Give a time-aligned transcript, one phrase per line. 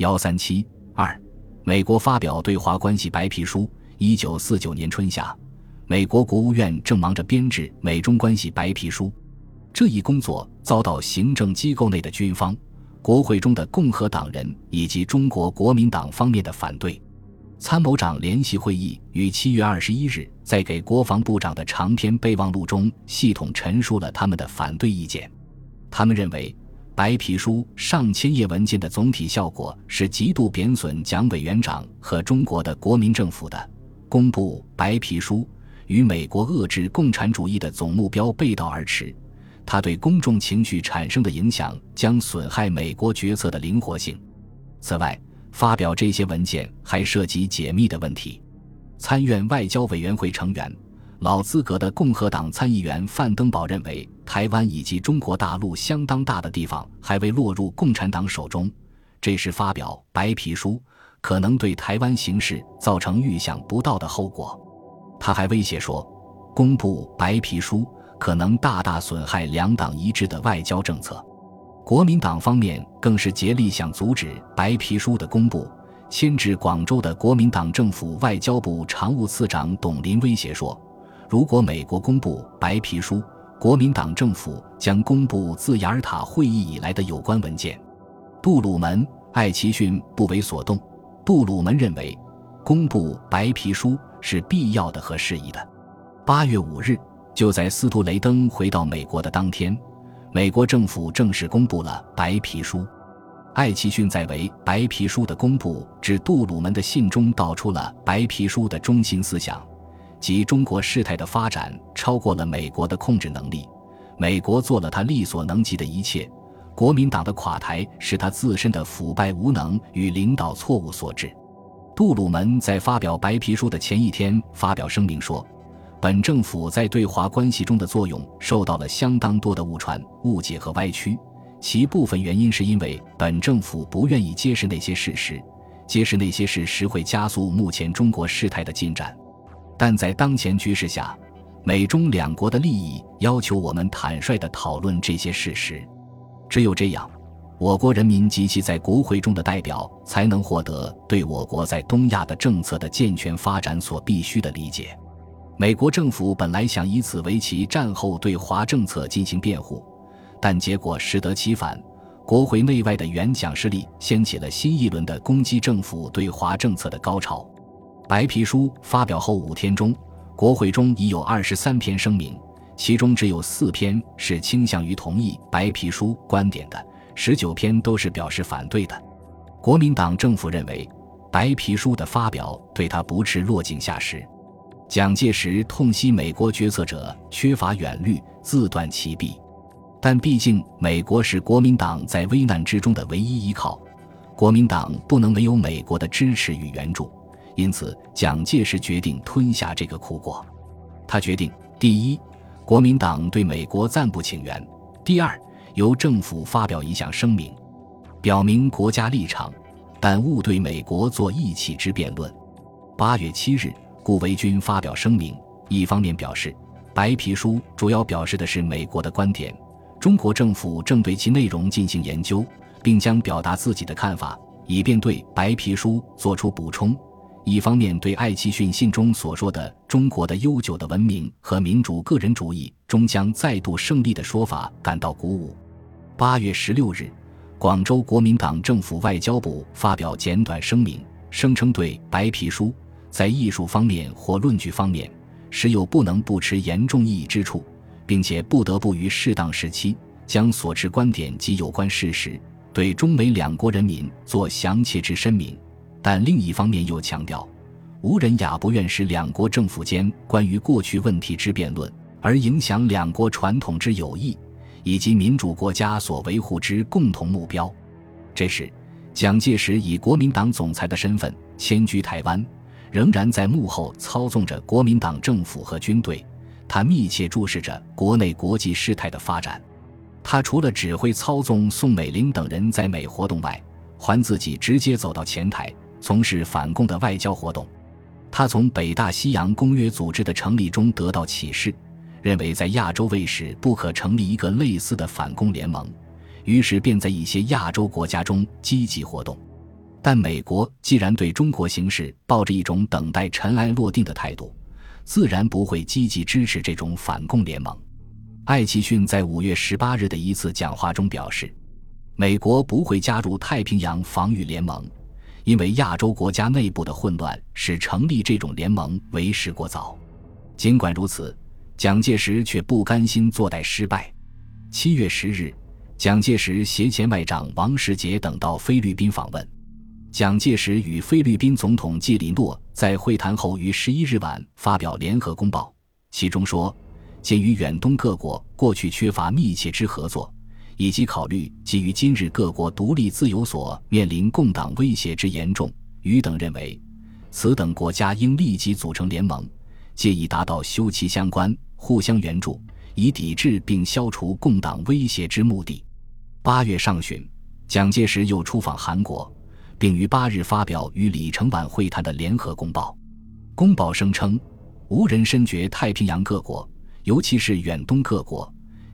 [0.00, 1.20] 幺三七二，
[1.62, 3.70] 美国发表对华关系白皮书。
[3.98, 5.36] 一九四九年春夏，
[5.86, 9.12] 美国国务院正忙着编制美中关系白皮书，
[9.74, 12.56] 这一工作遭到行政机构内的军方、
[13.02, 16.98] 国会中的共和党人以及中国国民党方面的反对。
[17.58, 25.30] 参谋长联席会议于七月二十一日在给国防部长的长篇备忘录中，系统陈述了他们的反对意见。
[25.90, 26.56] 他们认为，
[26.94, 33.70] 白皮书上千页文件的总体效果是极度贬损蒋委员长和中国的国民政府的。
[34.08, 35.48] 公布白皮书
[35.86, 39.14] 与美国遏制共产主义的总目标背道而驰，
[39.64, 44.20] 它对公众情绪产生的影响将损害美国决策的灵活性。
[44.80, 45.18] 此外，
[45.52, 48.42] 发表这些文件还涉及解密的问题。
[48.98, 50.76] 参院外交委员会成员、
[51.20, 58.70] 老资格的共和党参议员范登堡认为，台湾以及中国大陆相当大的地方还未落入共产党手中，
[59.20, 60.80] 这时发表白皮书
[61.20, 64.56] 可能对台湾形势造成预想不到的后果。
[65.18, 66.06] 他还威胁说，
[66.54, 67.84] 公布白皮书
[68.20, 71.20] 可能大大损害两党一致的外交政策。
[71.84, 75.68] 国民党方面更是竭力想阻止白皮书的公布。
[76.08, 80.80] 迁至广州的国民党政府外交部常务次长董林威胁说
[81.28, 83.20] ：“如果美国公布白皮书，
[83.60, 87.78] 国民党政府将公布自雅尔塔会议以来的有关文件。”
[88.42, 90.80] 杜鲁门、艾奇逊不为所动。
[91.26, 92.16] 杜鲁门认为，
[92.64, 95.68] 公布白皮书是必要的和适宜的。
[96.24, 96.96] 八月五日，
[97.34, 99.78] 就在斯图雷登回到美国的当天。
[100.32, 102.86] 美国政府正式公布了白皮书。
[103.54, 109.60] 艾奇逊在为白皮书的公布致杜鲁门的信中道出了白皮书的中心思想，
[110.20, 113.66] 即中国事态的发展超过了美国的控制能力，
[114.18, 116.30] 美国做了他力所能及的一切，
[116.74, 121.34] 国民党的垮台是他自身的腐败无能与领导错误所致。
[121.96, 125.44] 杜鲁门在发表白皮书的前一天发表声明说。
[126.02, 131.18] 本政府在对华关系中的作用受到了相当多的误传、误解和歪曲，
[131.60, 135.38] 其部分原因是因为本政府不愿意揭示那些事实，
[135.86, 139.14] 揭示那些事实会加速目前中国事态的进展。
[139.80, 141.16] 但在当前局势下，
[141.64, 145.82] 美中两国的利益要求我们坦率地讨论这些事实，
[146.50, 147.10] 只有这样，
[147.58, 154.94] 我国人民及其在国会中的代表才能获得对我国在东亚的政策的健全发展所必须的理解。
[155.56, 159.82] 美国政府本来想以此为其战后对华政策进行辩护，
[160.42, 161.82] 但结果适得其反。
[162.26, 167.48] 国会内外的援蒋势力掀起了新一轮的攻击政府对华政策的高潮。
[168.10, 169.94] 白皮书发表后五天中，
[170.34, 172.36] 国会中已有二十三篇声明，
[172.76, 179.00] 其中只有四篇是倾向于同意白皮书观点的，十九篇都是表示反对的。
[179.62, 180.90] 国民党政府认为，
[181.30, 184.26] 白皮书的发表对他不是落井下石。
[184.88, 189.40] 蒋介石痛惜美国决策者缺乏远虑，自断其臂。
[190.00, 193.80] 但毕竟美国是国民党在危难之中的唯一依靠，
[194.34, 197.08] 国民党不能没有美国的支持与援助。
[197.54, 200.44] 因此，蒋介石决定吞下这个苦果。
[201.06, 202.20] 他决定：第一，
[202.64, 204.60] 国民党对美国暂不请援；
[205.04, 205.40] 第二，
[205.74, 207.54] 由政府发表一项声明，
[208.20, 209.52] 表明国家立场，
[209.98, 212.32] 但勿对美国做义气之辩论。
[212.96, 213.72] 八月七日。
[214.02, 215.36] 顾维钧发表声明，
[215.68, 216.56] 一方面表示，
[216.94, 219.54] 白皮书主要表示的是美国的观点，
[220.00, 222.42] 中国政府正对其内容进行研究，
[222.82, 224.36] 并将表达自己的看法，
[224.66, 226.94] 以便对白皮书作出补充；
[227.50, 235.56] 一方面对艾奇逊信中所说的中国的悠久的文明和民主个人主义终将再度胜利的说法感到鼓舞。
[236.16, 237.10] 八月十六日，
[237.58, 242.72] 广州国民党政府外交部发表简短声明，声称对白皮书。
[243.10, 245.10] 在艺术方面或论据方面，
[245.50, 247.64] 时有不能不持严重异议之处，
[248.06, 252.40] 并且不得不于适当时期将所持观点及有关事实
[252.72, 255.58] 对中美两国人民做详切之声明。
[256.02, 257.46] 但另一方面又强调，
[258.00, 264.36] 无人雅不愿使两国政府间关于过去问题之辩论而影响两国传统之友谊
[264.82, 267.72] 以及民主国家所维护之共同目标。
[268.34, 268.72] 这时，
[269.12, 272.44] 蒋介石以国民党总裁的身份迁居台湾。
[272.92, 276.26] 仍然在幕后操纵着国民党政府和军队，
[276.66, 279.62] 他密切注视着国内国际事态的发展。
[280.24, 283.62] 他除了指挥操纵宋美龄等人在美活动外，
[283.96, 287.66] 还自己直接走到前台，从事反共的外交活动。
[288.30, 291.74] 他从北大西洋公约组织的成立中得到启示，
[292.22, 295.88] 认为在亚洲卫士不可成立一个类似的反共联盟，
[296.44, 299.38] 于是便在一些亚洲国家中积极活动。
[300.00, 304.54] 但美国既然对中国形势抱着一种等待尘埃落定的态度，
[305.04, 307.76] 自然不会积极支持这种反共联盟。
[308.44, 311.52] 艾奇逊在五月十八日的一次讲话中表示，
[312.16, 314.88] 美国不会加入太平洋防御联盟，
[315.50, 319.98] 因为亚洲国家内部的混乱使成立这种联盟为时过早。
[320.56, 321.36] 尽管如此，
[321.76, 324.14] 蒋介石却不甘心坐待失败。
[324.70, 325.52] 七月十日，
[325.98, 329.48] 蒋介石携前外长王世杰等到菲律宾访问。
[330.12, 335.74] 蒋介石与菲律宾总统季里诺在会谈后于十一日晚发表联合公报，
[336.12, 336.72] 其中说
[337.22, 340.32] ：“鉴于远东各国过去缺乏密切之合作，
[340.80, 346.80] 以及考虑基于今日各国独立自由所面临共党威胁之严重，余等认为，
[347.30, 349.46] 此等国家应立即组成联盟，
[349.94, 352.58] 借以达到休戚相关、互相援助，
[352.94, 355.84] 以抵制并消除共党威胁之目的。”
[356.40, 357.28] 八月上旬，
[357.68, 359.30] 蒋介石又出访韩国。
[359.78, 362.94] 并于八日发表与李承晚会谈的联合公报。
[363.54, 364.38] 公报声称，
[364.88, 366.68] 无人深觉太平洋各国，
[367.04, 368.50] 尤其是远东各国，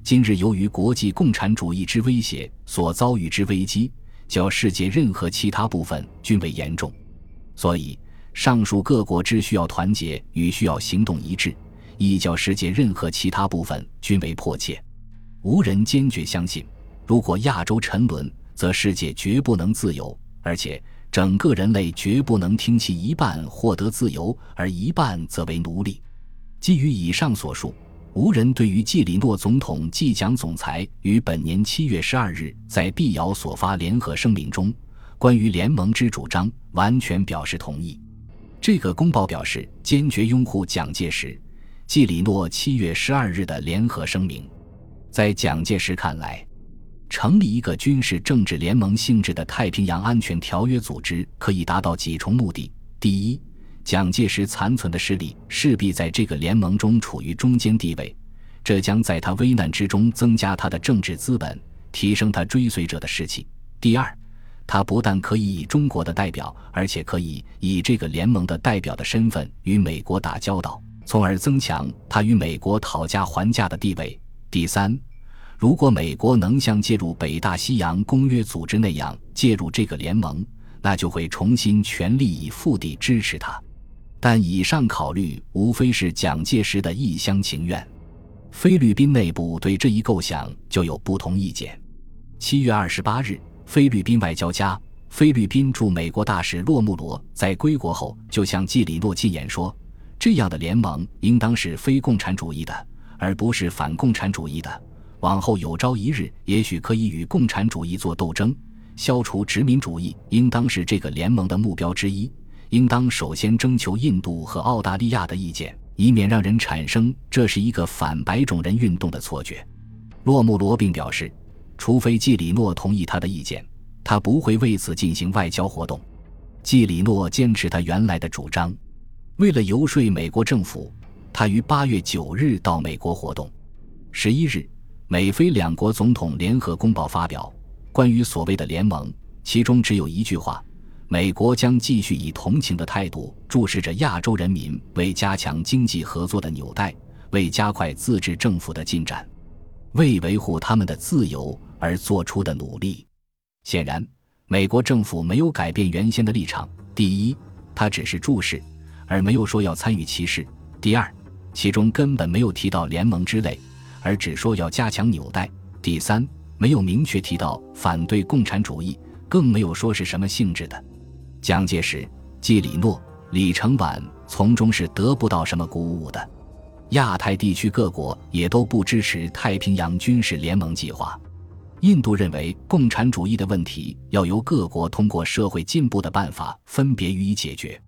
[0.06, 3.90] 今日由于国际共产主义之威胁所遭遇之危机，
[4.28, 6.92] 较世界任何其他部分均为严重。
[7.56, 7.98] 所以，
[8.32, 11.52] 上述各国之需要团结与需要行动一致，
[11.98, 14.80] 亦较世界任何其他部分均为迫切。
[15.42, 16.64] 无人坚决相信，
[17.04, 20.16] 如果亚洲沉沦，则世界绝不能自由。
[20.40, 20.80] 而且，
[21.10, 26.00] 整个人类绝不能听其一半获得自由，而一半则为奴隶。
[26.60, 27.74] 基于以上所述，
[28.16, 34.72] 无人对于季里诺总统即蒋总裁于本年七月十二日在碧瑶所发联合声明中
[35.18, 38.00] 关于联盟之主张完全表示同意。
[38.58, 41.38] 这个公报表示坚决拥护蒋介石、
[41.86, 44.48] 季里诺七月十二日的联合声明。
[45.10, 46.42] 在蒋介石看来，
[47.10, 53.38] 成立一个军事政治联盟性质的太平洋安全条约组织，可以达到几重目的：第一，
[53.86, 58.12] 蒋介石残存的势力势必在这个联盟中处于中间地位，
[58.64, 61.56] 这将在他危难之中增加他的政治资本，
[61.92, 63.46] 提升他追随者的士气；
[63.80, 64.12] 第二，
[64.66, 74.18] 他不但可以以中国的代表，而且可以以这个联盟的代表的身份与美国打交道，从而增强他与美国讨价还价的地位；
[74.50, 74.98] 第三。
[75.56, 80.44] 如果美国能像介入北大西洋公约组织那样介入这个联盟，
[80.82, 83.62] 那就会重新全力以赴地支持他。
[84.28, 87.86] 但以上考虑无非是蒋介石的一厢情愿。
[88.50, 91.80] 菲律宾内部对这一构想就有不同意见。
[92.36, 94.76] 七月二十八日，菲律宾外交家、
[95.10, 99.72] 菲律宾驻美国大使洛穆罗在归国后就向季里诺进言说
[100.18, 102.86] ：“这样的联盟应当是非共产主义的，
[103.18, 104.82] 而不是反共产主义的。”
[105.22, 108.52] 往后有朝一日，也许可以与共产主义做斗争，
[108.96, 112.28] 消除殖民主义，应当是这个联盟的目标之一。
[112.70, 119.66] 应当首先征求印度和澳大利亚的意见，以免让人产生这是一个反白种人运动的错觉。
[120.24, 121.32] 洛穆罗并表示，
[121.78, 123.64] 除非季里诺同意他的意见，
[124.02, 126.00] 他不会为此进行外交活动。
[126.62, 128.74] 季里诺坚持他原来的主张，
[129.36, 130.92] 为了游说美国政府，
[131.32, 133.50] 他于八月九日到美国活动。
[134.12, 134.68] 十一日。
[135.08, 137.52] 美菲两国总统联合公报发表，
[137.92, 139.08] 关于所谓的联盟，
[139.44, 140.60] 其中只有一句话：
[141.08, 146.92] 美国将继续以同情的态度注视着亚洲人民为加强经济合作的纽带，
[147.30, 149.28] 为加快自治政府的进展，
[149.92, 153.06] 为维护他们的自由而做出的努力。
[153.62, 154.04] 显然，
[154.46, 157.36] 美国政府没有改变原先的立场：第一，
[157.72, 158.60] 他只是注视，
[159.06, 160.42] 而没有说要参与其事；
[160.80, 161.08] 第二，
[161.52, 163.58] 其中根本没有提到联盟之类。
[164.02, 165.48] 而只说要加强纽带。
[165.82, 166.26] 第三，
[166.58, 168.96] 没有明确提到反对共产主义，
[169.28, 170.84] 更没有说是什么性质的。
[171.46, 172.04] 蒋介石、
[172.40, 173.00] 季里诺、
[173.30, 176.28] 李承晚从中是得不到什么鼓舞的。
[176.90, 181.16] 亚太地区各国也都不支持太平洋军事联盟计划。
[181.82, 187.80] 印度认为共产主义的问题要由各国通过社会进步的办法分别予以解决。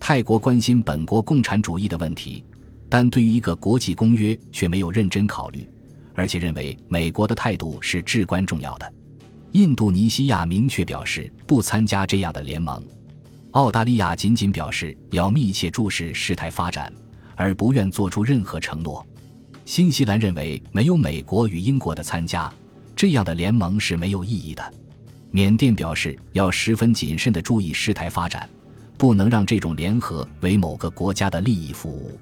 [0.00, 2.44] 泰国关心本国共产主义的问题。
[2.88, 5.64] 但对于一个国际公约却没有认真考虑，
[6.16, 8.92] 而且认为美国的态度是至关重要的。
[9.56, 12.84] 印度尼西亚明确表示不参加这样的联盟，
[13.52, 16.92] 澳大利亚仅仅表示要密切注视事态发展，
[17.34, 19.02] 而不愿做出任何承诺。
[19.64, 22.52] 新西兰认为没有美国与英国的参加，
[22.94, 24.74] 这样的联盟是没有意义的。
[25.30, 28.46] 缅甸表示要十分谨慎地注意事态发展，
[28.98, 32.20] 不能让这种联合为某个国家的利益服务。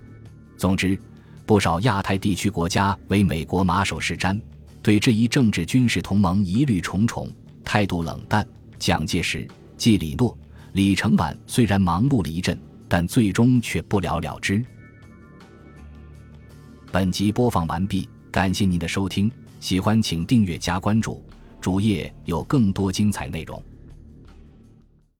[0.56, 0.96] 总之，
[1.44, 4.40] 不少亚太地区国家为美国马首是瞻，
[4.84, 7.26] 对这一政治军事同盟疑虑重重，
[7.64, 8.46] 态度冷淡。
[8.78, 9.48] 蒋介石、
[9.78, 10.36] 季李诺、
[10.74, 14.62] 李承晚虽然忙碌了一阵，但最终却不了了之。
[16.92, 21.24] 本集播放完毕，感谢您的收听，喜欢请订阅加关注，
[21.62, 23.62] 主页有更多精彩内容。